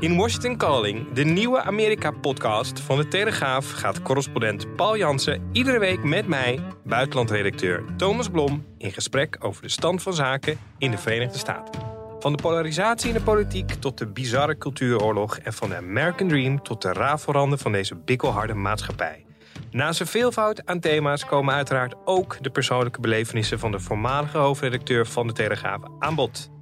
[0.00, 6.04] In Washington Calling, de nieuwe Amerika-podcast van de Telegraaf, gaat correspondent Paul Jansen iedere week
[6.04, 11.38] met mij, buitenlandredacteur Thomas Blom, in gesprek over de stand van zaken in de Verenigde
[11.38, 11.80] Staten.
[12.18, 16.62] Van de polarisatie in de politiek tot de bizarre cultuuroorlog en van de American Dream
[16.62, 19.24] tot de rafelranden van deze bikkelharde maatschappij.
[19.70, 25.06] Naast een veelvoud aan thema's komen uiteraard ook de persoonlijke belevenissen van de voormalige hoofdredacteur
[25.06, 26.54] van de Telegraaf aan bod.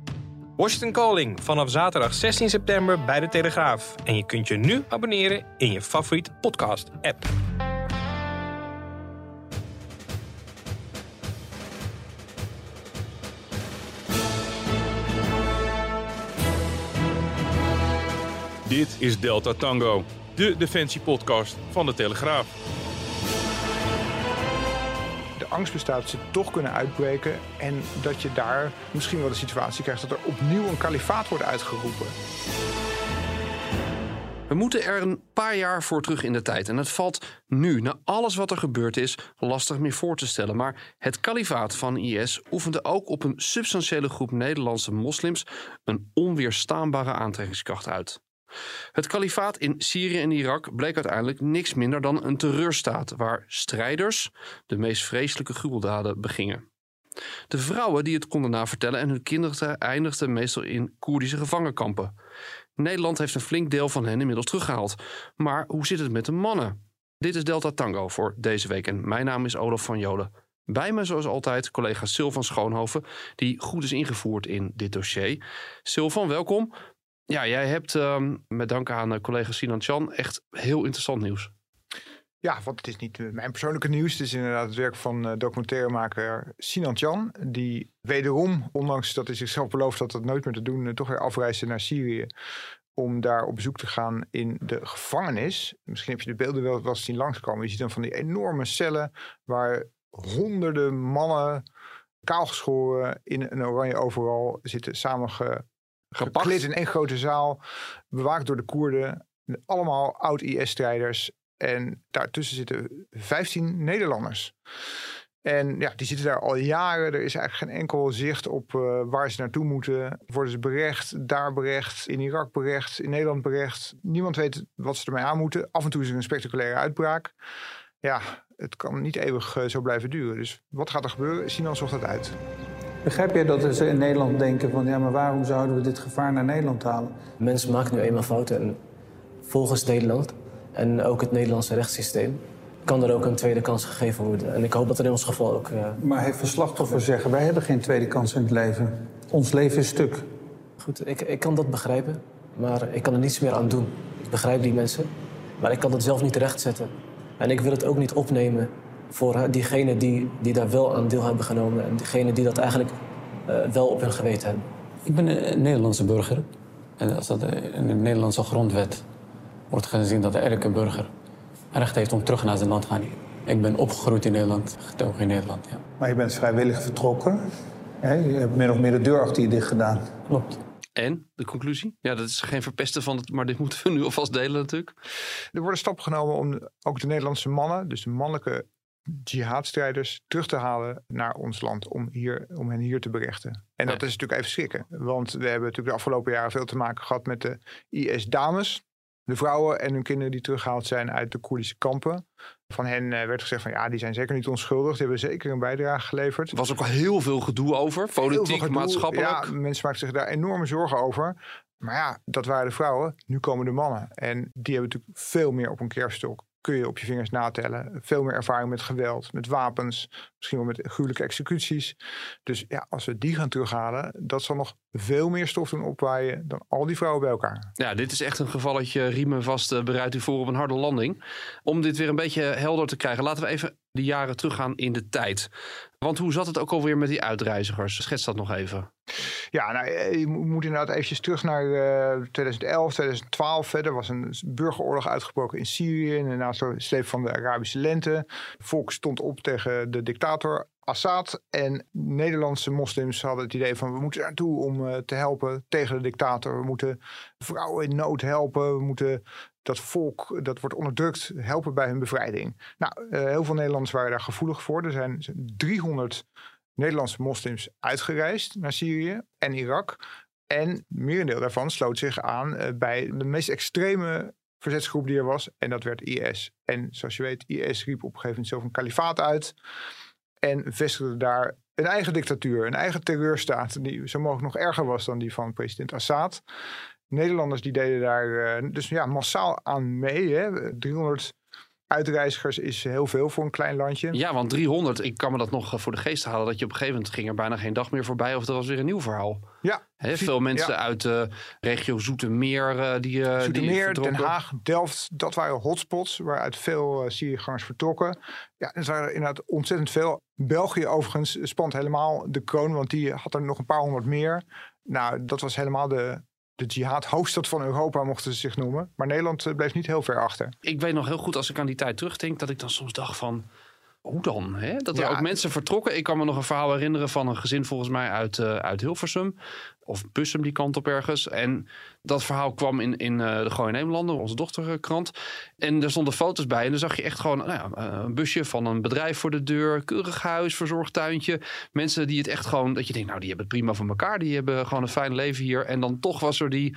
[0.57, 3.95] Washington Calling vanaf zaterdag 16 september bij de Telegraaf.
[4.05, 7.27] En je kunt je nu abonneren in je favoriete podcast-app.
[18.69, 22.47] Dit is Delta Tango, de defensiepodcast van de Telegraaf.
[25.55, 29.83] Angst bestaat dat ze toch kunnen uitbreken en dat je daar misschien wel de situatie
[29.83, 32.07] krijgt dat er opnieuw een kalifaat wordt uitgeroepen.
[34.49, 36.69] We moeten er een paar jaar voor terug in de tijd.
[36.69, 40.57] En het valt nu, na alles wat er gebeurd is, lastig meer voor te stellen.
[40.57, 45.47] Maar het kalifaat van IS oefende ook op een substantiële groep Nederlandse moslims
[45.85, 48.24] een onweerstaanbare aantrekkingskracht uit.
[48.93, 54.31] Het kalifaat in Syrië en Irak bleek uiteindelijk niks minder dan een terreurstaat waar strijders
[54.67, 56.73] de meest vreselijke gruweldaden begingen.
[57.49, 62.15] De vrouwen die het konden navertellen en hun kinderen eindigden meestal in Koerdische gevangenkampen.
[62.75, 64.95] Nederland heeft een flink deel van hen inmiddels teruggehaald.
[65.37, 66.93] Maar hoe zit het met de mannen?
[67.19, 70.33] Dit is Delta Tango voor deze week en mijn naam is Olaf van Jolen.
[70.67, 75.45] Bij me, zoals altijd, collega Sil van Schoonhoven, die goed is ingevoerd in dit dossier.
[75.93, 76.75] Sil van, welkom.
[77.27, 81.51] Ja, jij hebt um, met dank aan uh, collega Sinan Chan echt heel interessant nieuws.
[82.39, 84.13] Ja, want het is niet uh, mijn persoonlijke nieuws.
[84.13, 87.35] Het is inderdaad het werk van uh, documentairemaker Sinan Chan.
[87.47, 91.19] Die wederom, ondanks dat hij zichzelf belooft dat dat nooit meer te doen, toch weer
[91.19, 92.27] afreisde naar Syrië.
[92.95, 95.75] Om daar op bezoek te gaan in de gevangenis.
[95.85, 97.63] Misschien heb je de beelden wel, wel eens zien langskomen.
[97.63, 99.13] Je ziet dan van die enorme cellen
[99.45, 101.63] waar honderden mannen
[102.25, 105.65] kaalgeschoren in een oranje overal zitten samenge
[106.17, 107.63] geklit in één grote zaal,
[108.09, 109.27] bewaakt door de Koerden.
[109.67, 111.31] Allemaal oud-IS-strijders.
[111.57, 114.55] En daartussen zitten 15 Nederlanders.
[115.47, 117.13] En ja, die zitten daar al jaren.
[117.13, 120.21] Er is eigenlijk geen enkel zicht op uh, waar ze naartoe moeten.
[120.27, 123.95] Worden ze berecht, daar berecht, in Irak berecht, in Nederland berecht.
[124.03, 125.69] Niemand weet wat ze ermee aan moeten.
[125.71, 127.35] Af en toe is er een spectaculaire uitbraak.
[127.99, 128.21] Ja,
[128.57, 130.37] het kan niet eeuwig uh, zo blijven duren.
[130.37, 131.51] Dus wat gaat er gebeuren?
[131.51, 132.33] Sinan zocht dat uit.
[133.05, 136.33] Begrijp je dat ze in Nederland denken van ja, maar waarom zouden we dit gevaar
[136.33, 137.11] naar Nederland halen?
[137.37, 138.77] Mensen maken nu eenmaal fouten en
[139.41, 140.33] volgens Nederland
[140.73, 142.41] en ook het Nederlandse rechtssysteem
[142.85, 144.55] kan er ook een tweede kans gegeven worden.
[144.55, 145.69] En ik hoop dat er in ons geval ook.
[145.69, 145.87] Uh...
[146.01, 149.09] Maar heeft een slachtoffer zeggen: wij hebben geen tweede kans in het leven.
[149.31, 150.23] Ons leven is stuk.
[150.77, 152.23] Goed, ik, ik kan dat begrijpen,
[152.57, 153.87] maar ik kan er niets meer aan doen.
[154.23, 155.05] Ik begrijp die mensen,
[155.61, 156.89] maar ik kan het zelf niet rechtzetten.
[157.39, 158.69] En ik wil het ook niet opnemen
[159.15, 162.91] voor diegenen die, die daar wel aan deel hebben genomen en diegenen die dat eigenlijk
[163.49, 164.65] uh, wel op hun geweten hebben.
[165.03, 166.43] Ik ben een Nederlandse burger.
[166.97, 167.43] En als dat
[167.73, 169.05] in de Nederlandse grondwet
[169.69, 171.09] wordt gezien dat elke burger
[171.73, 173.03] recht heeft om terug naar zijn land te gaan.
[173.45, 175.79] Ik ben opgegroeid in Nederland, getogen in Nederland, ja.
[175.99, 177.41] Maar je bent vrijwillig vertrokken.
[178.01, 178.15] Hè?
[178.15, 180.01] Je hebt min of meer de deur achter je dicht gedaan.
[180.29, 180.59] Klopt.
[180.93, 181.97] En de conclusie?
[182.01, 184.95] Ja, dat is geen verpesten van het, maar dit moeten we nu alvast delen natuurlijk.
[185.53, 188.67] Er worden stappen genomen om ook de Nederlandse mannen, dus de mannelijke
[189.25, 193.65] jihadstrijders terug te halen naar ons land om, hier, om hen hier te berechten.
[193.77, 194.87] En dat is natuurlijk even schrikken.
[194.89, 197.59] Want we hebben natuurlijk de afgelopen jaren veel te maken gehad met de
[197.89, 198.85] IS-dames.
[199.23, 202.27] De vrouwen en hun kinderen die teruggehaald zijn uit de Koerdische kampen.
[202.69, 204.91] Van hen uh, werd gezegd van ja, die zijn zeker niet onschuldig.
[204.91, 206.51] Die hebben zeker een bijdrage geleverd.
[206.51, 208.09] Er was ook al heel veel gedoe over.
[208.15, 209.45] Politiek, gedoe, maatschappelijk.
[209.45, 211.37] Ja, mensen maakten zich daar enorme zorgen over.
[211.77, 213.15] Maar ja, dat waren de vrouwen.
[213.27, 214.09] Nu komen de mannen.
[214.11, 217.99] En die hebben natuurlijk veel meer op een kerststok kun je op je vingers natellen.
[218.03, 221.97] Veel meer ervaring met geweld, met wapens, misschien wel met gruwelijke executies.
[222.43, 226.49] Dus ja, als we die gaan terughalen, dat zal nog veel meer stof doen opwaaien
[226.49, 227.71] dan al die vrouwen bij elkaar.
[227.75, 230.75] Ja, dit is echt een gevalletje riemen vast, uh, bereidt u voor op een harde
[230.75, 231.25] landing.
[231.63, 234.93] Om dit weer een beetje helder te krijgen, laten we even die jaren teruggaan in
[234.93, 235.49] de tijd.
[235.99, 238.03] Want hoe zat het ook alweer met die uitreizigers?
[238.03, 238.93] Schets dat nog even.
[239.51, 243.73] Ja, nou, eh, je moet inderdaad eventjes terug naar uh, 2011, 2012.
[243.73, 243.85] Hè.
[243.85, 246.17] Er was een burgeroorlog uitgebroken in Syrië.
[246.17, 248.11] En na de sleep van de Arabische lente.
[248.11, 251.43] Het volk stond op tegen de dictator Assad.
[251.51, 253.93] En Nederlandse moslims hadden het idee van...
[253.93, 256.61] we moeten naartoe om uh, te helpen tegen de dictator.
[256.61, 257.01] We moeten
[257.39, 258.77] vrouwen in nood helpen.
[258.77, 259.23] We moeten
[259.65, 262.75] dat volk dat wordt onderdrukt helpen bij hun bevrijding.
[262.79, 264.85] Nou, uh, heel veel Nederlanders waren daar gevoelig voor.
[264.85, 265.25] Er zijn
[265.57, 266.27] 300
[266.75, 269.97] Nederlandse moslims uitgereisd naar Syrië en Irak.
[270.47, 275.49] En merendeel daarvan sloot zich aan uh, bij de meest extreme verzetsgroep die er was.
[275.59, 276.51] En dat werd IS.
[276.65, 279.55] En zoals je weet, IS riep op een gegeven moment zelf een kalifaat uit.
[280.39, 283.85] En vestigde daar een eigen dictatuur, een eigen terreurstaat.
[283.85, 286.43] Die zo mogelijk nog erger was dan die van president Assad.
[287.15, 288.27] Nederlanders die deden daar
[288.63, 290.35] uh, dus ja, massaal aan mee.
[290.35, 290.79] Hè.
[290.79, 291.33] 300
[291.87, 294.13] uitreizigers is heel veel voor een klein landje.
[294.13, 296.47] Ja, want 300, ik kan me dat nog voor de geest halen.
[296.47, 298.35] Dat je op een gegeven moment ging er bijna geen dag meer voorbij.
[298.35, 299.41] Of er was weer een nieuw verhaal.
[299.63, 299.87] Ja.
[299.97, 300.79] He, veel mensen ja.
[300.79, 301.29] uit de
[301.61, 302.77] regio Zoetermeer.
[302.77, 305.09] Uh, die, uh, Zoetermeer, die Den Haag, Delft.
[305.13, 308.19] Dat waren hotspots waaruit veel Syriëgangers vertrokken.
[308.57, 310.21] Ja, er waren inderdaad ontzettend veel.
[310.35, 312.73] België overigens spant helemaal de kroon.
[312.73, 314.43] Want die had er nog een paar honderd meer.
[314.83, 316.23] Nou, dat was helemaal de
[316.55, 318.93] de jihad hoofdstad van Europa mochten ze zich noemen.
[318.97, 320.49] Maar Nederland bleef niet heel ver achter.
[320.61, 322.93] Ik weet nog heel goed als ik aan die tijd terugdenk dat ik dan soms
[322.93, 323.45] dacht van
[324.01, 324.55] hoe dan?
[324.55, 324.77] Hè?
[324.77, 325.11] Dat er ja.
[325.11, 325.97] ook mensen vertrokken.
[325.97, 328.81] Ik kan me nog een verhaal herinneren van een gezin volgens mij uit, uh, uit
[328.81, 329.39] Hilversum.
[329.85, 331.29] Of Bussum, die kant op ergens.
[331.29, 331.69] En
[332.03, 335.11] dat verhaal kwam in, in uh, de Gooi Nederlander, onze dochterkrant.
[335.59, 336.65] En er stonden foto's bij.
[336.65, 339.43] En dan zag je echt gewoon nou ja, een busje van een bedrijf voor de
[339.43, 339.85] deur.
[339.85, 341.41] Keurig huis, verzorgd tuintje.
[341.73, 342.75] Mensen die het echt gewoon...
[342.75, 344.19] Dat je denkt, nou die hebben het prima voor elkaar.
[344.19, 345.65] Die hebben gewoon een fijn leven hier.
[345.65, 346.77] En dan toch was er die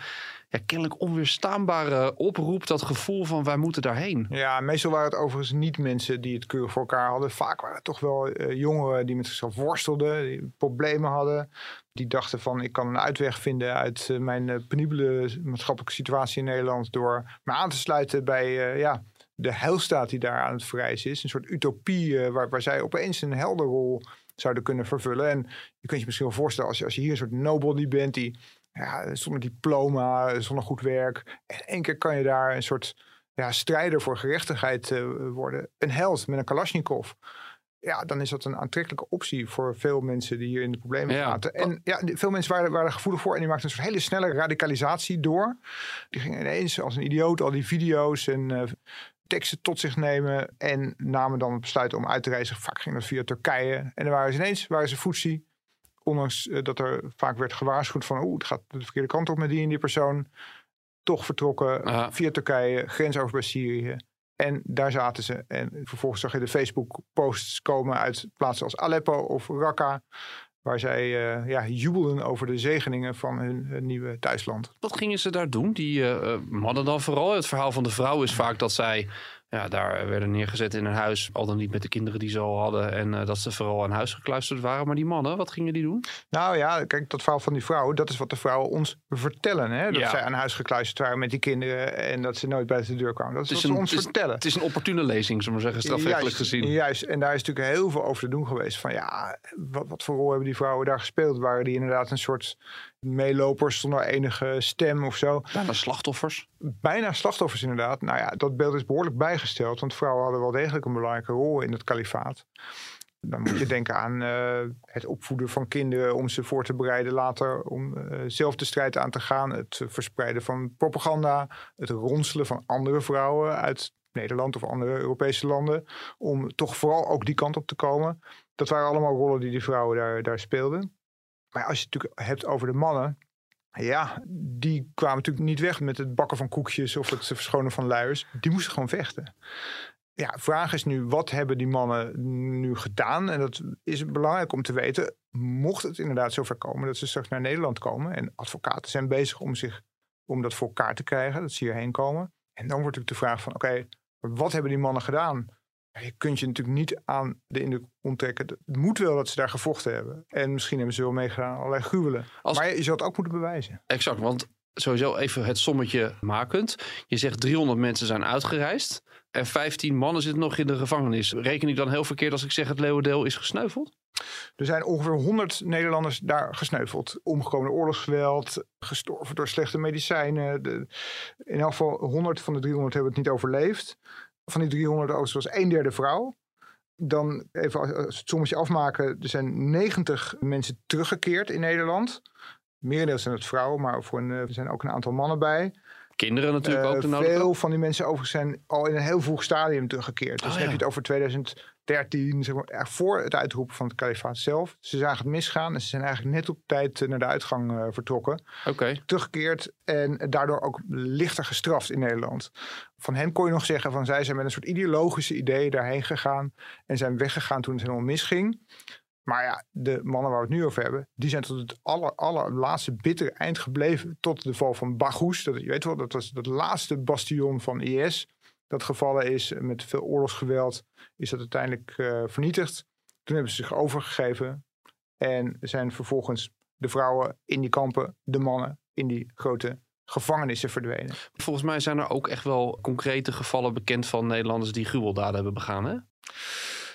[0.50, 4.26] ja, kennelijk onweerstaanbare oproep, dat gevoel van wij moeten daarheen.
[4.30, 7.32] Ja, meestal waren het overigens niet mensen die het keurig voor elkaar hadden.
[7.32, 11.50] Vaak waren het toch wel uh, jongeren die met zichzelf worstelden, die problemen hadden.
[11.98, 16.40] Die dachten van ik kan een uitweg vinden uit uh, mijn uh, penibele maatschappelijke situatie
[16.40, 19.04] in Nederland door me aan te sluiten bij ja,
[19.36, 21.24] de heilstaat die daar aan het verrijzen is.
[21.24, 24.02] Een soort utopie waar, waar zij opeens een helderrol
[24.36, 25.30] zouden kunnen vervullen.
[25.30, 25.46] En
[25.80, 28.14] je kunt je misschien wel voorstellen als je, als je hier een soort nobody bent
[28.14, 28.40] die
[28.72, 31.40] ja, zonder diploma, zonder goed werk.
[31.46, 32.96] En één keer kan je daar een soort
[33.34, 35.70] ja, strijder voor gerechtigheid worden.
[35.78, 37.14] Een held met een Kalashnikov.
[37.88, 41.16] Ja, dan is dat een aantrekkelijke optie voor veel mensen die hier in de problemen
[41.16, 41.30] ja.
[41.30, 41.54] zaten.
[41.54, 44.32] En ja, veel mensen waren, waren gevoelig voor en die maakten een soort hele snelle
[44.34, 45.58] radicalisatie door.
[46.10, 48.64] Die gingen ineens als een idioot al die video's en uh,
[49.28, 52.56] teksten tot zich nemen en namen dan het besluit om uit te reizen.
[52.56, 53.76] Vaak ging dat via Turkije.
[53.76, 55.46] En dan waren ze ineens waren ze voetsie
[56.04, 59.50] ondanks dat er vaak werd gewaarschuwd van oeh, het gaat de verkeerde kant op met
[59.50, 60.28] die en die persoon,
[61.04, 62.12] toch vertrokken Aha.
[62.12, 63.98] via Turkije, grens over bij Syrië.
[64.38, 65.44] En daar zaten ze.
[65.48, 70.02] En vervolgens zag je de Facebook-posts komen uit plaatsen als Aleppo of Raqqa.
[70.62, 74.72] Waar zij uh, ja, jubelden over de zegeningen van hun, nieuwe thuisland.
[74.80, 75.74] Wat gingen ze daar doen?
[75.74, 77.34] Die uh, mannen dan vooral?
[77.34, 79.08] Het verhaal van de vrouw is vaak dat zij
[79.50, 81.30] ja, daar werden neergezet in een huis.
[81.34, 82.92] Al dan niet met de kinderen die ze al hadden.
[82.92, 84.86] En uh, dat ze vooral aan huis gekluisterd waren.
[84.86, 86.04] Maar die mannen, wat gingen die doen?
[86.30, 87.94] Nou ja, kijk, dat verhaal van die vrouw.
[87.94, 89.72] Dat is wat de vrouwen ons vertellen.
[89.72, 89.92] Hè?
[89.92, 90.10] Dat ja.
[90.10, 91.98] zij aan huis gekluisterd waren met die kinderen.
[91.98, 93.36] En dat ze nooit buiten de deur kwamen.
[93.36, 94.36] Dat is wat een, ze ons het is, vertellen.
[94.36, 96.68] Het is een opportune lezing, zullen we zeggen, strafrechtelijk gezien.
[96.68, 98.80] Juist, en daar is natuurlijk heel veel over te doen geweest.
[98.80, 101.38] Van ja, wat, wat voor rol hebben die vrouwen daar gespeeld?
[101.38, 102.58] Waren die inderdaad een soort
[103.00, 105.42] meelopers zonder enige stem of zo.
[105.54, 106.50] Bijna slachtoffers.
[106.58, 108.02] Bijna slachtoffers inderdaad.
[108.02, 109.80] Nou ja, dat beeld is behoorlijk bijgesteld.
[109.80, 112.46] Want vrouwen hadden wel degelijk een belangrijke rol in het kalifaat.
[113.20, 117.14] Dan moet je denken aan uh, het opvoeden van kinderen om ze voor te bereiden
[117.14, 119.52] later om uh, zelf de strijd aan te gaan.
[119.52, 121.48] Het verspreiden van propaganda.
[121.76, 125.86] Het ronselen van andere vrouwen uit Nederland of andere Europese landen.
[126.18, 128.22] Om toch vooral ook die kant op te komen.
[128.56, 130.97] Dat waren allemaal rollen die die vrouwen daar, daar speelden.
[131.58, 133.18] Maar als je het natuurlijk hebt over de mannen.
[133.72, 137.86] Ja, die kwamen natuurlijk niet weg met het bakken van koekjes of het verschonen van
[137.86, 138.28] luiers.
[138.40, 139.36] Die moesten gewoon vechten.
[140.14, 142.12] Ja, vraag is nu, wat hebben die mannen
[142.60, 143.30] nu gedaan?
[143.30, 145.16] En dat is belangrijk om te weten.
[145.38, 148.16] Mocht het inderdaad zover komen dat ze straks naar Nederland komen.
[148.16, 149.82] En advocaten zijn bezig om, zich,
[150.26, 151.42] om dat voor elkaar te krijgen.
[151.42, 152.34] Dat ze hierheen komen.
[152.54, 153.88] En dan wordt natuurlijk de vraag van, oké,
[154.20, 155.46] wat hebben die mannen gedaan?
[156.04, 158.46] Je kunt je natuurlijk niet aan de indruk onttrekken.
[158.66, 160.26] Het moet wel dat ze daar gevochten hebben.
[160.28, 162.26] En misschien hebben ze wel meegedaan allerlei gruwelen.
[162.42, 162.58] Als...
[162.58, 163.82] Maar je, je zou het ook moeten bewijzen.
[163.86, 166.76] Exact, want sowieso even het sommetje makend.
[167.08, 169.04] Je zegt 300 mensen zijn uitgereisd.
[169.32, 171.34] En 15 mannen zitten nog in de gevangenis.
[171.34, 173.96] Reken ik dan heel verkeerd als ik zeg het Leeuwendeel is gesneuveld?
[174.56, 177.20] Er zijn ongeveer 100 Nederlanders daar gesneuveld.
[177.24, 180.64] Omgekomen door oorlogsgeweld, gestorven door slechte medicijnen.
[180.64, 180.88] De,
[181.44, 183.98] in elk geval 100 van de 300 hebben het niet overleefd
[184.52, 186.36] van die 300 auto's was een derde vrouw.
[186.96, 189.06] Dan even als, als het sommetje afmaken.
[189.06, 192.22] Er zijn 90 mensen teruggekeerd in Nederland.
[192.78, 195.74] Merendeel zijn het vrouwen, maar voor een, eh, er zijn ook een aantal mannen bij.
[196.16, 197.32] Kinderen natuurlijk Eh, ook nodige.
[197.32, 200.40] Veel van die mensen overigens zijn al in een heel vroeg stadium teruggekeerd.
[200.40, 200.72] Dus Oh, dan heb ja.
[200.72, 201.02] je het over
[201.88, 204.78] 2013, zeg maar, echt voor het uitroepen van het kalifaat zelf.
[204.80, 207.72] Ze zagen het misgaan en ze zijn eigenlijk net op tijd eh, naar de uitgang
[207.72, 208.44] eh, vertrokken.
[208.66, 209.02] Oké.
[209.06, 212.52] Teruggekeerd en daardoor ook lichter gestraft in Nederland.
[212.98, 216.04] Van hen kon je nog zeggen van zij zijn met een soort ideologische ideeën daarheen
[216.04, 216.54] gegaan.
[216.86, 218.60] En zijn weggegaan toen het helemaal misging.
[219.28, 222.16] Maar ja, de mannen waar we het nu over hebben, die zijn tot het aller,
[222.16, 224.18] allerlaatste bittere eind gebleven.
[224.20, 225.44] Tot de val van Baghouz.
[225.44, 228.28] Dat, je weet wel, dat was het laatste bastion van IS.
[228.68, 230.84] Dat gevallen is met veel oorlogsgeweld.
[231.16, 232.86] Is dat uiteindelijk eh, vernietigd.
[233.24, 234.66] Toen hebben ze zich overgegeven.
[235.18, 241.16] En zijn vervolgens de vrouwen in die kampen, de mannen in die grote gevangenissen verdwenen.
[241.34, 245.54] Volgens mij zijn er ook echt wel concrete gevallen bekend van Nederlanders die gruweldaden hebben
[245.54, 245.86] begaan.
[245.86, 245.98] Hè?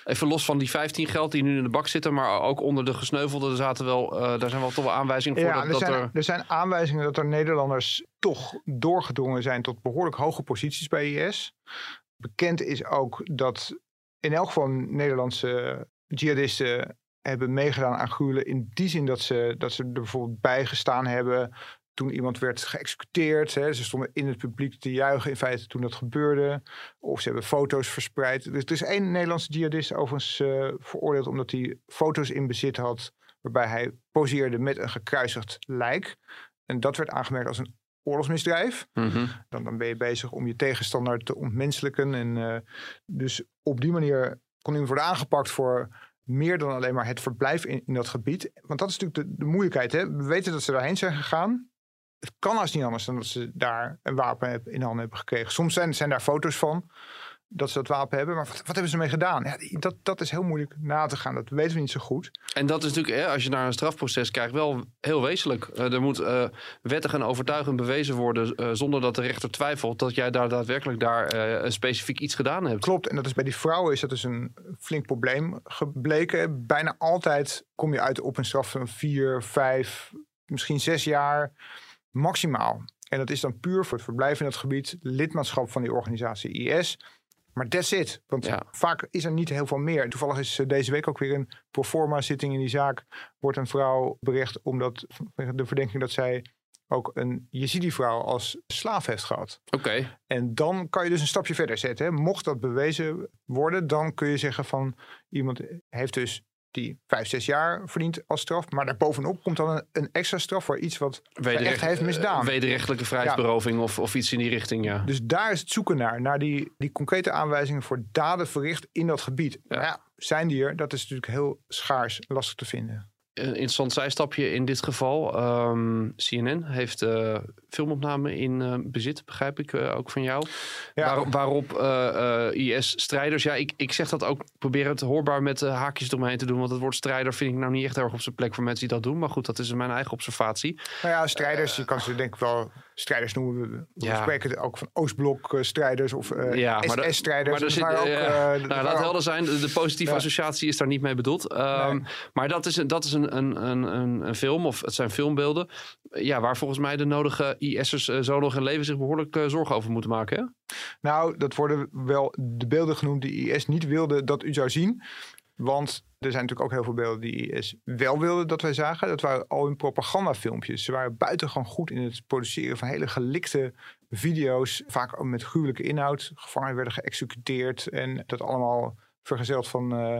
[0.03, 2.85] Even los van die 15 geld die nu in de bak zitten, maar ook onder
[2.85, 5.71] de gesneuvelden zaten wel, eh, daar zijn wel toch wel aanwijzingen voor Ja, dat, er
[5.71, 6.09] dat zijn, er.
[6.13, 11.53] er zijn aanwijzingen dat er Nederlanders toch doorgedrongen zijn tot behoorlijk hoge posities bij IS.
[12.15, 13.77] Bekend is ook dat
[14.19, 18.45] in elk geval Nederlandse jihadisten hebben meegedaan aan gruwelen.
[18.45, 21.55] In die zin dat ze, dat ze er bijvoorbeeld bij gestaan hebben
[21.93, 23.53] toen iemand werd geëxecuteerd.
[23.53, 23.73] Hè.
[23.73, 26.61] Ze stonden in het publiek te juichen in feite toen dat gebeurde.
[26.99, 28.51] Of ze hebben foto's verspreid.
[28.51, 33.13] Dus er is één Nederlandse jihadist overigens eh, veroordeeld omdat hij foto's in bezit had
[33.41, 36.15] waarbij hij poseerde met een gekruisigd lijk.
[36.65, 38.87] En dat werd aangemerkt als een oorlogsmisdrijf.
[38.93, 39.27] Mhm.
[39.49, 42.13] Dan, dan ben je bezig om je tegenstander te ontmenselijken.
[42.13, 42.57] En, eh,
[43.05, 45.89] dus op die manier kon iemand worden aangepakt voor
[46.23, 48.51] meer dan alleen maar het verblijf in, in dat gebied.
[48.61, 49.91] Want dat is natuurlijk de, de moeilijkheid.
[49.91, 50.15] Hè?
[50.15, 51.69] We weten dat ze daarheen zijn gegaan.
[52.23, 55.51] Het kan als niet anders dan dat ze daar een wapen in handen hebben gekregen.
[55.51, 56.89] Soms zijn, zijn daar foto's van
[57.55, 58.35] dat ze dat wapen hebben.
[58.35, 59.43] Maar wat, wat hebben ze ermee gedaan?
[59.43, 61.35] Ja, dat, dat is heel moeilijk na te gaan.
[61.35, 62.31] Dat weten we niet zo goed.
[62.53, 65.65] En dat is natuurlijk, hè, als je naar een strafproces kijkt, wel heel wezenlijk.
[65.65, 66.45] Eh, er moet eh,
[66.81, 70.99] wettig en overtuigend bewezen worden, eh, zonder dat de rechter twijfelt dat jij daar daadwerkelijk
[70.99, 72.81] daar een specifiek iets gedaan hebt.
[72.81, 76.65] Klopt, en dat is bij die vrouwen is dat dus een flink probleem gebleken.
[76.65, 80.11] Bijna altijd kom je uit op een straf van vier, vijf,
[80.45, 81.51] misschien zes jaar
[82.13, 82.83] maximaal.
[83.09, 86.51] En dat is dan puur voor het verblijf in dat gebied, lidmaatschap van die organisatie
[86.51, 86.99] IS.
[87.53, 88.21] Maar that's it.
[88.27, 88.63] Want Ja.
[88.71, 90.09] vaak is er niet heel veel meer.
[90.09, 93.05] Toevallig is eh, deze week ook weer een proforma zitting in die zaak.
[93.39, 96.45] Wordt een vrouw bericht omdat vanwege de verdenking dat zij
[96.87, 99.61] ook een Yazidi-vrouw als slaaf heeft gehad.
[99.71, 102.05] Oké, En dan kan je dus een stapje verder zetten.
[102.05, 102.11] Hè.
[102.11, 104.97] Mocht dat bewezen worden, dan kun je zeggen van
[105.29, 106.43] iemand heeft dus
[106.73, 108.69] die vijf, zes jaar verdiend als straf.
[108.69, 112.39] Maar daarbovenop komt dan een, een extra straf voor iets wat hij echt heeft misdaan.
[112.39, 115.03] eh, wederrechtelijke vrijheidsberoving of, of iets in die richting, ja.
[115.05, 119.07] Dus daar is het zoeken naar, naar die, die concrete aanwijzingen voor daden verricht in
[119.07, 119.59] dat gebied.
[119.67, 120.01] Ja.
[120.15, 120.75] Zijn die er?
[120.75, 123.11] Dat is natuurlijk heel schaars, lastig te vinden.
[123.33, 125.37] Een interessant zijstapje in dit geval.
[125.37, 127.37] Ehm, CNN heeft eh,
[127.73, 130.45] filmopname in eh, bezit, begrijp ik eh, ook van jou.
[130.93, 131.15] Ja.
[131.15, 136.07] Waar- waarop eh, IS-strijders, ja, ik, ik zeg dat ook, probeer het hoorbaar met haakjes
[136.11, 136.57] eromheen te doen.
[136.59, 138.87] Want het woord strijder vind ik nou niet echt erg op zijn plek voor mensen
[138.87, 139.19] die dat doen.
[139.19, 140.79] Maar goed, dat is mijn eigen observatie.
[141.01, 143.61] Nou ja, strijders, je kan ze denk ik wel strijders noemen.
[143.61, 144.21] We, we Ja.
[144.21, 147.59] spreken ook van Oostblok-strijders of eh Ja, SS-strijders.
[147.61, 151.47] Maar zit, ook, nou, laat helder zijn, de, positieve associatie is daar niet mee bedoeld.
[151.51, 152.03] Ehm, Nee.
[152.33, 155.09] Maar dat is, een, dat is een, een, een, een, een film, of het zijn
[155.09, 155.69] filmbeelden,
[156.11, 159.45] ja, waar volgens mij de nodige IS'ers eh, zo nog in leven zich behoorlijk eh,
[159.47, 160.37] zorgen over moeten maken.
[160.37, 160.75] Hè?
[161.01, 165.03] Nou, dat worden wel de beelden genoemd die IS niet wilde dat u zou zien.
[165.55, 169.07] Want er zijn natuurlijk ook heel veel beelden die IS wel wilde dat wij zagen.
[169.07, 170.83] Dat waren al hun propagandafilmpjes.
[170.83, 173.73] Ze waren buitengewoon goed in het produceren van hele gelikte
[174.09, 174.83] video's.
[174.87, 176.31] Vaak met gruwelijke inhoud.
[176.35, 177.87] Gevangenen werden geëxecuteerd.
[177.87, 180.19] En dat allemaal vergezeld van eh,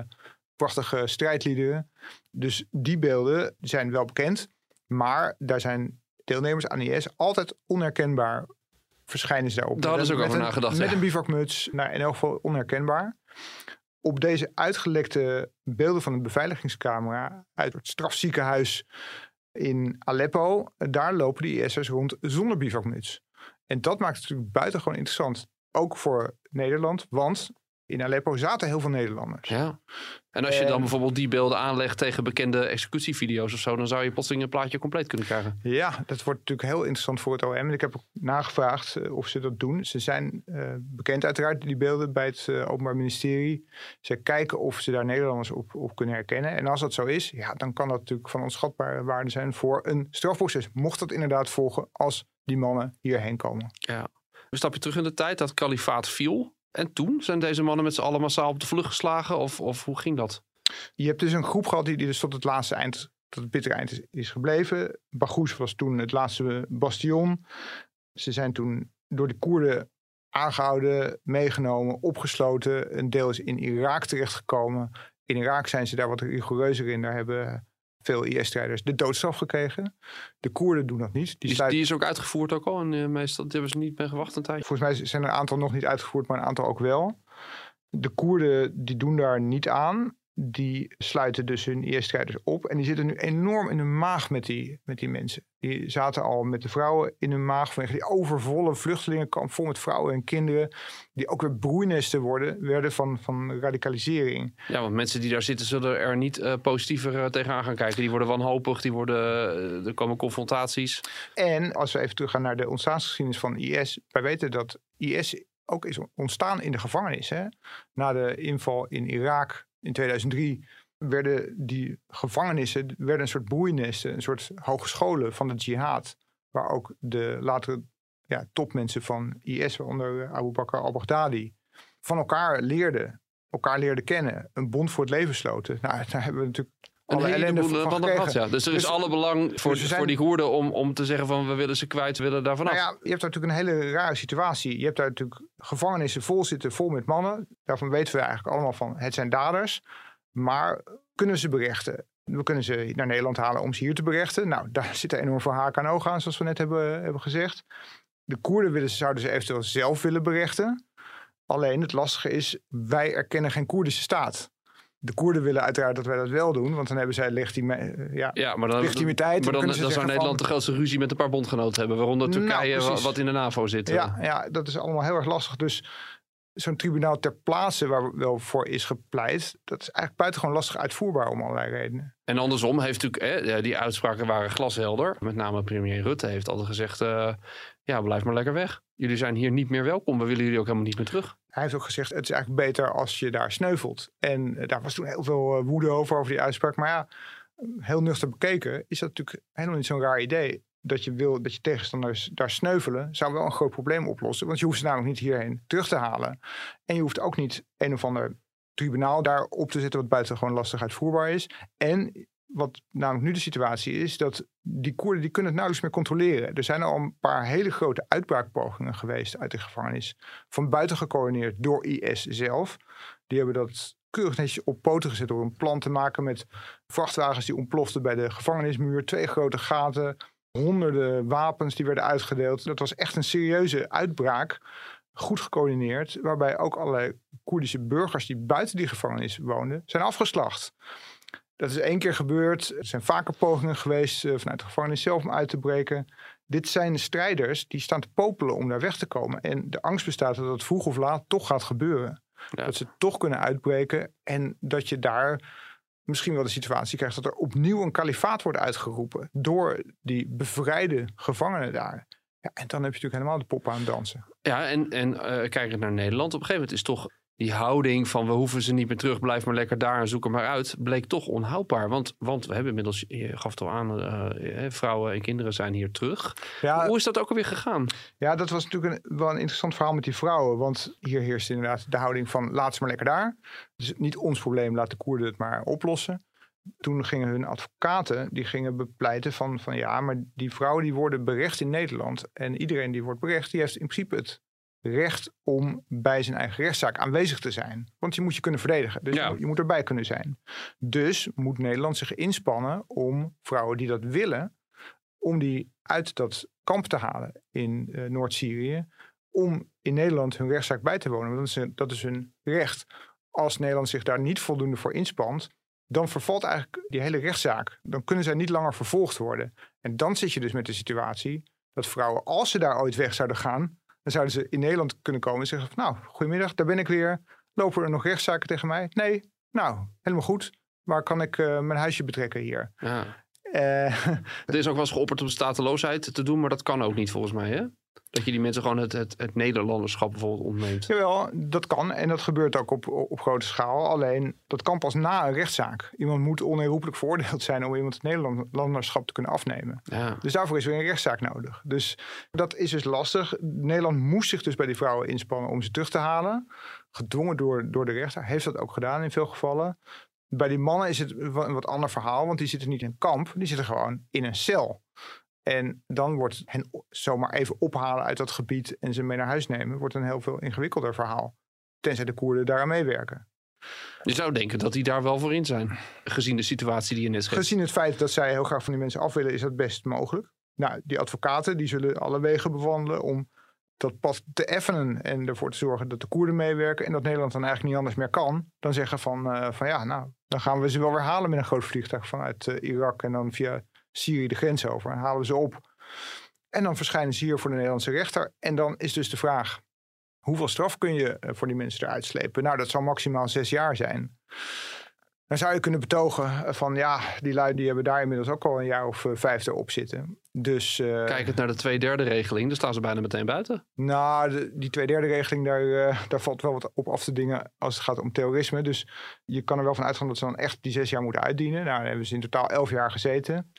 [0.55, 1.91] prachtige strijdliederen.
[2.29, 4.47] Dus die beelden zijn wel bekend.
[4.87, 8.45] Maar daar zijn deelnemers aan IS altijd onherkenbaar
[9.05, 9.81] verschijnen ze daarop.
[9.81, 10.93] Daar hadden ze ook over nagedacht, Met ja.
[10.93, 11.69] een bivakmuts.
[11.71, 13.17] Nou, in elk geval onherkenbaar.
[14.01, 18.85] Op deze uitgelekte beelden van een beveiligingscamera uit het strafziekenhuis
[19.51, 23.21] in Aleppo, daar lopen die IS'ers rond zonder bivakmuts.
[23.65, 25.47] En dat maakt het natuurlijk buitengewoon interessant.
[25.71, 27.51] Ook voor Nederland, want
[27.85, 29.49] in Aleppo zaten heel veel Nederlanders.
[29.49, 29.79] Ja.
[30.31, 34.03] En als je dan bijvoorbeeld die beelden aanlegt tegen bekende executievideo's of zo, dan zou
[34.03, 35.59] je plotseling een plaatje compleet kunnen krijgen.
[35.63, 37.53] Ja, dat wordt natuurlijk heel interessant voor het OM.
[37.53, 39.85] En ik heb ook nagevraagd eh, of ze dat doen.
[39.85, 43.69] Ze zijn eh, bekend uiteraard, die beelden, bij het eh, Openbaar Ministerie.
[44.01, 46.51] Ze kijken of ze daar Nederlanders op, op kunnen herkennen.
[46.51, 49.79] En als dat zo is, ja, dan kan dat natuurlijk van onschatbare waarde zijn voor
[49.83, 50.69] een strafproces.
[50.73, 53.71] Mocht dat inderdaad volgen als die mannen hierheen komen.
[53.73, 54.07] Ja.
[54.49, 56.52] Een stapje terug in de tijd, dat kalifaat viel.
[56.77, 59.37] En toen zijn deze mannen met z'n allen massaal op de vlucht geslagen?
[59.37, 60.43] Of, of hoe ging dat?
[60.95, 63.51] Je hebt dus een groep gehad die, die dus tot het laatste eind, tot het
[63.51, 64.99] bittere eind is, gebleven.
[65.09, 67.45] Baghouz was toen het laatste bastion.
[68.13, 69.91] Ze zijn toen door de Koerden
[70.29, 72.97] aangehouden, meegenomen, opgesloten.
[72.97, 74.91] Een deel is in Irak terechtgekomen.
[75.25, 77.01] In Irak zijn ze daar wat rigoureuzer in.
[77.01, 77.67] Daar hebben
[78.03, 79.95] veel IS-strijders de doodstraf gekregen.
[80.39, 81.27] De Koerden doen dat niet.
[81.27, 82.79] Die, Die, sluiten- die is ook uitgevoerd ook al.
[82.79, 84.65] En uh, meestal hebben ze niet mee gewacht een tijdje.
[84.65, 87.19] Volgens mij zijn er een aantal nog niet uitgevoerd, maar een aantal ook wel.
[87.89, 90.15] De Koerden die doen daar niet aan.
[90.35, 92.65] Die sluiten dus hun IS-strijders op.
[92.65, 95.45] En die zitten nu enorm in hun maag met die, met die mensen.
[95.59, 99.79] Die zaten al met de vrouwen in hun maag vanwege die overvolle vluchtelingenkamp vol met
[99.79, 100.75] vrouwen en kinderen.
[101.13, 104.63] Die ook weer broeinesten worden, werden van, van radicalisering.
[104.67, 107.99] Ja, want mensen die daar zitten zullen er niet uh, positiever uh, tegenaan gaan kijken.
[107.99, 109.15] Die worden wanhopig, die worden,
[109.81, 111.01] uh, er komen confrontaties.
[111.33, 113.99] En als we even teruggaan naar de ontstaansgeschiedenis van IS.
[114.09, 117.29] Wij weten dat IS ook is ontstaan in de gevangenis.
[117.29, 117.45] Hè?
[117.93, 120.65] Na de inval in Irak in 2003
[120.97, 126.17] werden die gevangenissen werden een soort broeinesten, een soort hogescholen van de jihad.
[126.51, 127.83] Waar ook de latere
[128.25, 131.53] ja, topmensen van IS, waaronder Abu Bakr al-Baghdadi,
[132.01, 133.21] van elkaar leerden.
[133.49, 134.49] Elkaar leerden kennen.
[134.53, 135.77] Een bond voor het leven sloten.
[135.81, 136.72] Nou, daar hebben we natuurlijk
[137.17, 138.47] een alle heleboel van gehad, ja.
[138.47, 140.93] Dus er is Dus- alle belang voor, dus we zijn- voor die Koerden om, om
[140.93, 142.73] te zeggen van we willen ze kwijt, we willen daar vanaf.
[142.73, 144.79] Nou ja, je hebt daar natuurlijk een hele rare situatie.
[144.79, 147.47] Je hebt daar natuurlijk gevangenissen vol zitten, vol met mannen.
[147.63, 149.81] Daarvan weten we eigenlijk allemaal van, het zijn daders.
[150.31, 150.81] Maar
[151.15, 152.05] kunnen ze berechten?
[152.23, 154.47] We kunnen ze naar Nederland halen om ze hier te berechten.
[154.47, 157.21] Nou, daar zit er enorm veel haak aan oog aan, zoals we net hebben, hebben
[157.21, 157.63] gezegd.
[158.23, 160.85] De Koerden willen, zouden ze eventueel zelf willen berechten.
[161.45, 164.51] Alleen het lastige is, wij erkennen geen Koerdische staat.
[165.05, 168.13] De Koerden willen uiteraard dat wij dat wel doen, want dan hebben zij legitime, eh,
[168.15, 169.43] ja, Ja, maar dan, legitimiteit.
[169.43, 171.97] maar dan, zou Nederland van- de grootste ruzie met een paar bondgenoten hebben.
[171.97, 173.89] Waaronder Nou, Turkije, wat in de NAVO zit.
[173.89, 175.55] Ja, ja, dat is allemaal heel erg lastig.
[175.55, 175.83] Dus
[176.53, 181.27] zo'n tribunaal ter plaatse waar wel voor is gepleit, dat is eigenlijk buitengewoon lastig uitvoerbaar
[181.27, 182.15] om allerlei redenen.
[182.23, 185.15] En andersom heeft natuurlijk, hè, die uitspraken waren glashelder.
[185.19, 187.33] Met name premier Rutte heeft altijd gezegd, eh,
[187.83, 188.81] ja, blijf maar lekker weg.
[188.95, 190.19] Jullie zijn hier niet meer welkom.
[190.19, 191.35] We willen jullie ook helemaal niet meer terug.
[191.53, 194.11] Hij heeft ook gezegd, het is eigenlijk beter als je daar sneuvelt.
[194.19, 196.75] En eh, daar was toen heel veel eh, woede over, over die uitspraak.
[196.75, 197.07] Maar ja,
[197.79, 200.63] heel nuchter bekeken is dat natuurlijk helemaal niet zo'n raar idee.
[200.81, 204.47] Dat je wil dat je tegenstanders daar sneuvelen, zou wel een groot probleem oplossen.
[204.47, 206.39] Want je hoeft ze namelijk niet hierheen terug te halen.
[206.85, 208.35] En je hoeft ook niet een of ander
[208.73, 211.49] tribunaal daar op te zetten, wat buitengewoon lastig uitvoerbaar is.
[211.77, 216.03] En wat namelijk nu de situatie is, dat die Koerden die kunnen het nauwelijks meer
[216.03, 216.53] controleren.
[216.53, 220.17] Er zijn al een paar hele grote uitbraakpogingen geweest uit de gevangenis.
[220.49, 222.77] Van buiten gecoördineerd door IS zelf.
[223.27, 226.45] Die hebben dat keurig netjes op poten gezet door een plan te maken met
[226.87, 229.05] vrachtwagens die ontploften bij de gevangenismuur.
[229.05, 230.17] Twee grote gaten,
[230.51, 232.63] honderden wapens die werden uitgedeeld.
[232.63, 234.61] Dat was echt een serieuze uitbraak.
[235.13, 240.73] Goed gecoördineerd, waarbij ook allerlei Koerdische burgers die buiten die gevangenis woonden, zijn afgeslacht.
[241.55, 242.69] Dat is één keer gebeurd.
[242.77, 246.13] Er zijn vaker pogingen geweest eh, vanuit de gevangenis zelf om uit te breken.
[246.45, 249.41] Dit zijn strijders die staan te popelen om daar weg te komen.
[249.41, 252.21] En de angst bestaat dat het vroeg of laat toch gaat gebeuren.
[252.49, 252.65] Ja.
[252.65, 254.13] Dat ze toch kunnen uitbreken.
[254.23, 255.53] En dat je daar
[256.03, 259.29] misschien wel de situatie krijgt dat er opnieuw een kalifaat wordt uitgeroepen.
[259.31, 262.07] Door die bevrijde gevangenen daar.
[262.39, 264.25] Ja, en dan heb je natuurlijk helemaal de pop aan het dansen.
[264.41, 265.13] Ja, en, en
[265.49, 268.73] kijkend naar Nederland, op een gegeven moment is toch die houding van we hoeven ze
[268.73, 271.89] niet meer terug, blijf maar lekker daar en zoek er maar uit, bleek toch onhoudbaar.
[271.89, 275.53] Want, want we hebben inmiddels, je gaf het al aan, eh, eh, vrouwen en kinderen
[275.53, 276.35] zijn hier terug.
[276.61, 277.85] Ja, Hoe is dat ook alweer gegaan?
[278.17, 280.57] Ja, dat was natuurlijk een, wel een interessant verhaal met die vrouwen.
[280.57, 283.37] Want hier heerst inderdaad de houding van laat ze maar lekker daar.
[283.75, 286.25] Dus niet ons probleem, laat de Koerden het maar oplossen.
[286.77, 291.25] Toen gingen hun advocaten, die gingen bepleiten van, van ja, maar die vrouwen die worden
[291.25, 292.23] berecht in Nederland.
[292.33, 294.41] En iedereen die wordt berecht, die heeft in principe het
[294.85, 297.91] recht om bij zijn eigen rechtszaak aanwezig te zijn.
[297.99, 299.03] Want je moet je kunnen verdedigen.
[299.03, 299.23] Dus Ja.
[299.23, 300.39] je, moet, je moet erbij kunnen zijn.
[300.77, 304.55] Dus moet Nederland zich inspannen om vrouwen die dat willen,
[305.17, 308.87] om die uit dat kamp te halen in eh, Noord-Syrië,
[309.31, 311.35] om in Nederland hun rechtszaak bij te wonen.
[311.35, 312.85] Want dat is, hun- dat is hun recht.
[313.31, 315.49] Als Nederland zich daar niet voldoende voor inspant,
[315.87, 317.79] dan vervalt eigenlijk die hele rechtszaak.
[317.81, 319.53] Dan kunnen zij niet langer vervolgd worden.
[319.81, 321.43] En dan zit je dus met de situatie
[321.73, 325.21] dat vrouwen, als ze daar ooit weg zouden gaan, dan zouden ze in Nederland kunnen
[325.21, 327.21] komen en zeggen: van, Nou, goedemiddag, daar ben ik weer.
[327.53, 328.89] Lopen er nog rechtszaken tegen mij?
[328.93, 330.51] Nee, nou, helemaal goed.
[330.83, 332.71] Waar kan ik eh, mijn huisje betrekken hier?
[332.77, 333.25] Ja.
[333.41, 334.07] Eh,
[334.45, 337.11] Er is ook wel eens geopperd om stateloosheid te doen, maar dat kan ook niet
[337.11, 337.49] volgens mij.
[337.49, 337.65] Hè?
[338.13, 340.85] Dat je die mensen gewoon het, het, het Nederlanderschap bijvoorbeeld ontneemt.
[340.85, 341.91] Jawel, dat kan.
[341.91, 343.87] En dat gebeurt ook op, op grote schaal.
[343.87, 345.93] Alleen, dat kan pas na een rechtszaak.
[345.97, 349.81] Iemand moet onherroepelijk veroordeeld zijn om iemand het Nederlanderschap te kunnen afnemen.
[349.83, 350.17] Ja.
[350.21, 351.61] Dus daarvoor is weer een rechtszaak nodig.
[351.63, 351.97] Dus
[352.31, 353.33] dat is dus lastig.
[353.39, 356.47] Nederland moest zich dus bij die vrouwen inspannen om ze terug te halen.
[356.91, 358.25] Gedwongen door, door de rechter.
[358.25, 359.77] Heeft dat ook gedaan in veel gevallen.
[360.27, 362.97] Bij die mannen is het een wat ander verhaal, want die zitten niet in een
[362.97, 364.81] kamp, die zitten gewoon in een cel.
[365.43, 369.47] En dan wordt hen zomaar even ophalen uit dat gebied en ze mee naar huis
[369.47, 371.35] nemen, wordt een heel veel ingewikkelder verhaal.
[371.79, 373.27] Tenzij de Koerden daaraan meewerken.
[374.01, 375.77] Je zou denken dat die daar wel voor in zijn.
[376.03, 377.41] Gezien de situatie die je net schetst.
[377.41, 379.85] Gezien het feit dat zij heel graag van die mensen af willen, is dat best
[379.85, 380.31] mogelijk.
[380.55, 383.29] Nou, die advocaten die zullen alle wegen bewandelen om
[383.77, 387.31] dat pad te effenen en ervoor te zorgen dat de Koerden meewerken en dat Nederland
[387.31, 390.59] dan eigenlijk niet anders meer kan dan zeggen van, eh, van ja, nou, dan gaan
[390.59, 393.63] we ze wel weer halen met een groot vliegtuig vanuit eh, Irak en dan via
[393.93, 395.59] Syrië de grens over en halen we ze op.
[396.49, 399.59] En dan verschijnen ze hier voor de Nederlandse rechter en dan is dus de vraag,
[400.19, 402.43] hoeveel straf kun je eh, voor die mensen eruit slepen?
[402.43, 404.17] Nou, dat zal maximaal zes jaar zijn.
[405.27, 408.45] Dan zou je kunnen betogen eh, van ja, die lui die hebben daar inmiddels ook
[408.45, 410.19] al een jaar of eh, vijf erop zitten.
[410.37, 413.65] Dus eh, Kijkend naar de twee derde regeling, dan staan ze bijna meteen buiten.
[413.75, 417.51] nou, de- die tweederde regeling, daar, eh, daar valt wel wat op af te dingen
[417.57, 418.61] als het gaat om terrorisme.
[418.61, 418.87] Dus
[419.25, 421.65] je kan er wel van uitgaan dat ze dan echt die zes jaar moeten uitdienen.
[421.65, 423.51] Nou, dan hebben ze in totaal elf jaar gezeten.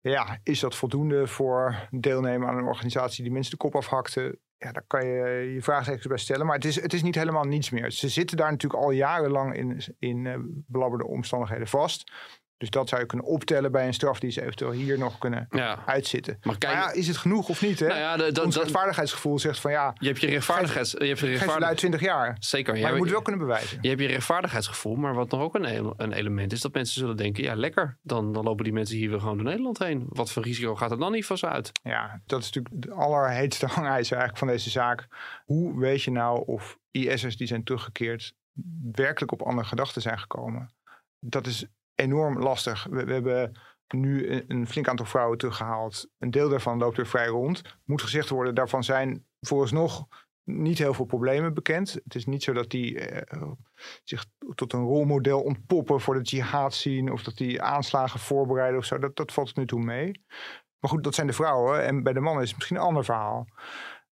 [0.00, 4.38] Ja, is dat voldoende voor deelnemen aan een organisatie die mensen de kop afhakte?
[4.56, 6.46] Ja, daar kan je je vraagtekens bij stellen.
[6.46, 7.90] Maar het is, het is niet helemaal niets meer.
[7.90, 10.34] Ze zitten daar natuurlijk al jarenlang in, in eh,
[10.66, 12.12] belabberde omstandigheden vast.
[12.56, 15.46] Dus dat zou je kunnen optellen bij een straf die ze eventueel hier nog kunnen
[15.50, 15.78] Ja.
[15.86, 16.38] uitzitten.
[16.42, 17.80] Maar kijk, Maar ja, is het genoeg of niet?
[17.80, 17.86] Hè?
[17.86, 20.90] nou ja, dat- Ons rechtvaardigheidsgevoel zegt van ja, je hebt je rechtvaardigheids...
[20.90, 21.64] Je hebt je geef rechtvaardig...
[21.64, 22.36] lui 20 jaar.
[22.38, 22.72] Zeker.
[22.72, 23.78] Maar je moet het wel kunnen bewijzen.
[23.80, 27.16] Je hebt je rechtvaardigheidsgevoel, maar wat nog ook een, een element is, dat mensen zullen
[27.16, 30.06] denken, ja lekker, dan, dan lopen die mensen hier weer gewoon door Nederland heen.
[30.08, 31.70] Wat voor risico gaat er dan niet van ze uit?
[31.82, 35.06] Ja, dat is natuurlijk de allerheetste hangijzer eigenlijk van deze zaak.
[35.44, 38.34] Hoe weet je nou of IS'ers die zijn teruggekeerd
[38.92, 40.70] werkelijk op andere gedachten zijn gekomen?
[41.20, 42.86] Dat is enorm lastig.
[42.90, 43.52] We, we hebben
[43.88, 46.10] nu een, flink aantal vrouwen teruggehaald.
[46.18, 47.62] Een deel daarvan loopt weer vrij rond.
[47.84, 50.06] Moet gezegd worden, daarvan zijn vooralsnog
[50.44, 51.92] niet heel veel problemen bekend.
[51.92, 53.42] Het is niet zo dat die eh,
[54.04, 57.12] zich tot een rolmodel ontpoppen voor de jihad zien...
[57.12, 58.98] of dat die aanslagen voorbereiden of zo.
[58.98, 60.22] Dat, dat valt nu toe mee.
[60.78, 61.84] Maar goed, dat zijn de vrouwen.
[61.84, 63.46] En bij de mannen is het misschien een ander verhaal.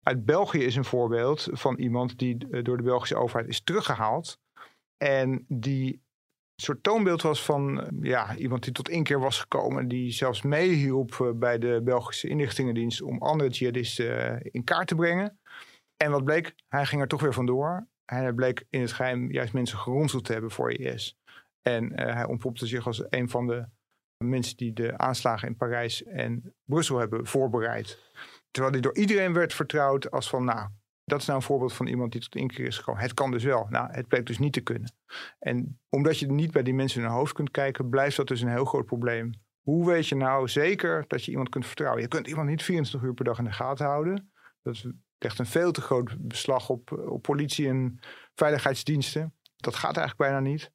[0.01, 4.39] Uit België is een voorbeeld van iemand die eh, door de Belgische overheid is teruggehaald.
[4.97, 6.04] En die
[6.55, 9.87] soort toonbeeld was van eh, ja, iemand die tot inkeer was gekomen.
[9.87, 14.95] Die zelfs meehielp eh, bij de Belgische inlichtingendienst om andere jihadisten eh, in kaart te
[14.95, 15.39] brengen.
[15.97, 16.55] En wat bleek?
[16.67, 17.87] Hij ging er toch weer vandoor.
[18.05, 21.17] Hij bleek in het geheim juist mensen geronseld te hebben voor IS.
[21.61, 23.65] En hij ontpopte zich als een van de
[24.23, 27.99] mensen die de aanslagen in Parijs en Brussel hebben voorbereid.
[28.51, 30.69] Terwijl hij door iedereen werd vertrouwd als van, nou,
[31.05, 33.01] dat is nou een voorbeeld van iemand die tot inkeer is gekomen.
[33.01, 33.67] Het kan dus wel.
[33.69, 34.93] Nou, het bleek dus niet te kunnen.
[35.39, 38.41] En omdat je niet bij die mensen in hun hoofd kunt kijken, blijft dat dus
[38.41, 39.33] een heel groot probleem.
[39.61, 42.01] Hoe weet je nou zeker dat je iemand kunt vertrouwen?
[42.01, 44.31] Je kunt iemand niet 24 uur per dag in de gaten houden.
[44.61, 44.85] Dat
[45.17, 47.99] legt een veel te groot beslag op, op politie en
[48.35, 49.33] veiligheidsdiensten.
[49.55, 50.71] Dat gaat eigenlijk bijna niet.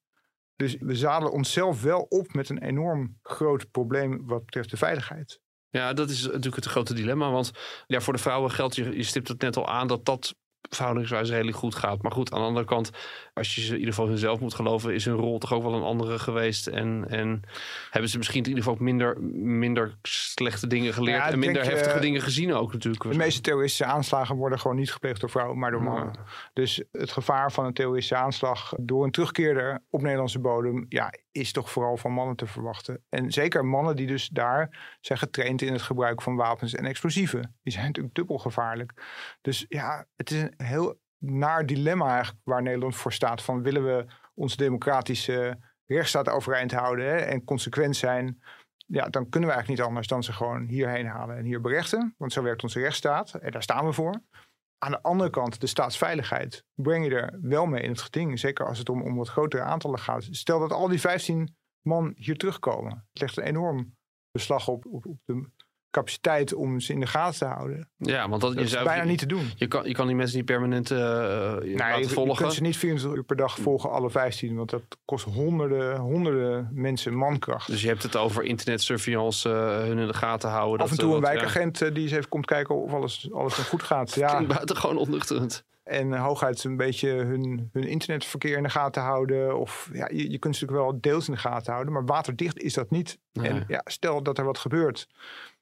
[0.57, 5.41] Dus we zadelen onszelf wel op met een enorm groot probleem wat betreft de veiligheid.
[5.71, 7.51] Ja, dat is natuurlijk het grote dilemma, want
[7.87, 10.35] ja, voor de vrouwen geldt, je, je stipt het net al aan, dat dat
[10.69, 12.03] verhoudingswijs redelijk goed gaat.
[12.03, 12.91] Maar goed, aan de andere kant,
[13.35, 15.75] als je ze in ieder geval hunzelf moet geloven, is hun rol toch ook wel
[15.75, 16.67] een andere geweest.
[16.67, 17.43] En, en
[17.91, 21.63] hebben ze misschien in ieder geval ook minder, minder slechte dingen geleerd Ja, en minder
[21.63, 23.03] denk, heftige eh, dingen gezien ook natuurlijk.
[23.03, 26.15] De meeste terroristische aanslagen worden gewoon niet gepleegd door vrouwen, maar door mannen.
[26.53, 31.53] Dus het gevaar van een terroristische aanslag door een terugkeerder op Nederlandse bodem, ja, is
[31.53, 33.05] toch vooral van mannen te verwachten.
[33.09, 37.59] En zeker mannen die dus daar zijn getraind in het gebruik van wapens en explosieven.
[37.63, 38.93] Die zijn natuurlijk dubbel gevaarlijk.
[39.41, 43.43] Dus ja, het is een heel naar dilemma eigenlijk waar Nederland voor staat.
[43.43, 48.43] Van willen we onze democratische rechtsstaat overeind houden hè, en consequent zijn.
[48.87, 52.15] Ja, dan kunnen we eigenlijk niet anders dan ze gewoon hierheen halen en hier berechten.
[52.19, 54.23] Want zo werkt onze rechtsstaat en daar staan we voor.
[54.85, 58.39] Aan de andere kant, de staatsveiligheid breng je er wel mee in het geding.
[58.39, 60.27] Zeker als het om, om wat grotere aantallen gaat.
[60.31, 63.07] Stel dat al die 15 man hier terugkomen.
[63.11, 63.97] Het legt een enorm
[64.31, 65.51] beslag op, op, op de
[65.91, 67.89] capaciteit om ze in de gaten te houden.
[67.97, 69.51] Ja, want dat, Dat je is zou, bijna je, niet te doen.
[69.57, 72.37] Je kan, je kan die mensen niet permanent laten Nee, je, je volgen.
[72.37, 74.57] kunt ze niet 24 uur per dag volgen, alle 15.
[74.57, 77.67] Want dat kost honderden, honderden mensen mankracht.
[77.67, 80.87] Dus je hebt het over internetsurveillance, eh, hun in de gaten houden.
[80.87, 83.83] Af en toe een wat- wijkagent die eens even komt kijken of alles, alles goed
[83.83, 84.15] gaat.
[84.21, 85.65] Ja, buitengewoon onnuchterend.
[85.83, 89.59] en eh, hooguit een beetje hun, hun internetverkeer in de gaten houden.
[89.59, 91.93] Of ja, je, je kunt ze natuurlijk wel deels in de gaten houden.
[91.93, 93.19] Maar waterdicht is dat niet.
[93.33, 93.49] Nee.
[93.51, 95.09] En ja, stel dat er wat gebeurt,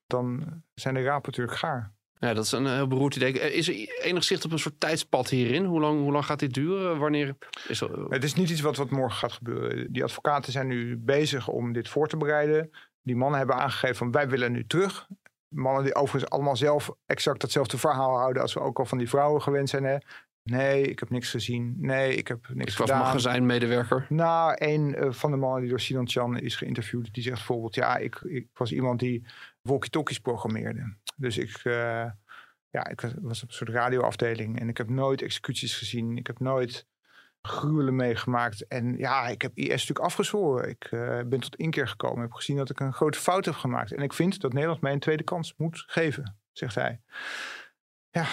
[0.08, 1.92] dan zijn de rapen natuurlijk gaar.
[2.18, 3.40] Ja, dat is een heel beroerd idee.
[3.40, 5.64] Eh, Is er enig zicht op een soort tijdspad hierin?
[5.64, 6.98] Hoe lang, hoe lang gaat dit duren?
[6.98, 7.36] Wanneer
[7.68, 8.04] is er...
[8.08, 9.92] Het is niet iets wat, wat morgen gaat gebeuren.
[9.92, 12.70] Die advocaten zijn nu bezig om dit voor te bereiden.
[13.02, 15.06] Die mannen hebben aangegeven van wij willen nu terug.
[15.48, 19.08] Mannen die overigens allemaal zelf exact datzelfde verhaal houden als we ook al van die
[19.08, 19.84] vrouwen gewend zijn.
[19.84, 19.96] Hè?
[20.42, 21.74] Nee, ik heb niks gezien.
[21.78, 23.04] Nee, ik heb niks Ik was gedaan.
[23.04, 24.06] magazijnmedewerker.
[24.08, 27.74] Nou, een eh, van de mannen die door Sinan Chan is geïnterviewd, die zegt bijvoorbeeld:
[27.74, 29.24] Ja, ik, ik was iemand die
[29.68, 30.96] walkie-talkies programmeerde.
[31.16, 32.10] Dus ik, eh,
[32.70, 36.16] ja, ik was, op een soort radioafdeling en ik heb nooit executies gezien.
[36.16, 36.86] Ik heb nooit
[37.42, 38.66] gruwelen meegemaakt.
[38.66, 40.68] En ja, ik heb IS natuurlijk afgezworen.
[40.68, 42.22] Ik eh, ben tot inkeer gekomen.
[42.22, 43.92] heb gezien dat ik een grote fout heb gemaakt.
[43.92, 47.00] En ik vind dat Nederland mij een tweede kans moet geven, zegt hij.
[48.10, 48.26] Ja,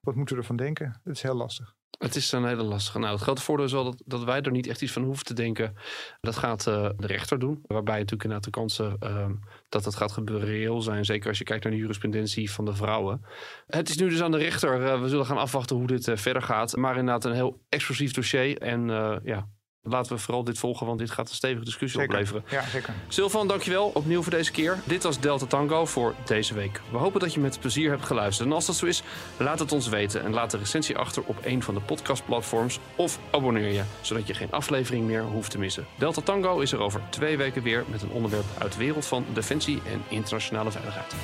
[0.00, 1.00] wat moeten we ervan denken?
[1.04, 1.74] Het is heel lastig.
[1.98, 2.98] Het is een hele lastige.
[2.98, 5.24] Nou, het grote voordeel is wel dat, dat wij er niet echt iets van hoeven
[5.24, 5.74] te denken.
[6.20, 7.62] Dat gaat eh, de rechter doen.
[7.66, 9.34] Waarbij natuurlijk inderdaad de kansen ehm,
[9.68, 11.04] dat het gaat gebeuren reëel zijn.
[11.04, 13.24] Zeker als je kijkt naar de jurisprudentie van de vrouwen.
[13.66, 14.86] Het is nu dus aan de rechter.
[14.86, 16.76] Eh, we zullen gaan afwachten hoe dit eh, verder gaat.
[16.76, 18.58] Maar inderdaad een heel explosief dossier.
[18.58, 18.86] En
[19.24, 19.48] ja,
[19.88, 22.14] laten we vooral dit volgen, want dit gaat een stevige discussie Zeker.
[22.14, 22.44] opleveren.
[22.50, 22.94] Ja, zeker.
[23.08, 24.78] Silvan, dankjewel opnieuw voor deze keer.
[24.84, 26.80] Dit was Delta Tango voor deze week.
[26.90, 28.48] We hopen dat je met plezier hebt geluisterd.
[28.48, 29.02] En als dat zo is,
[29.36, 33.18] laat het ons weten en laat de recensie achter op een van de podcastplatforms of
[33.30, 35.86] abonneer je, zodat je geen aflevering meer hoeft te missen.
[35.98, 39.24] Delta Tango is er over twee weken weer met een onderwerp uit de wereld van
[39.32, 41.14] defensie en internationale veiligheid.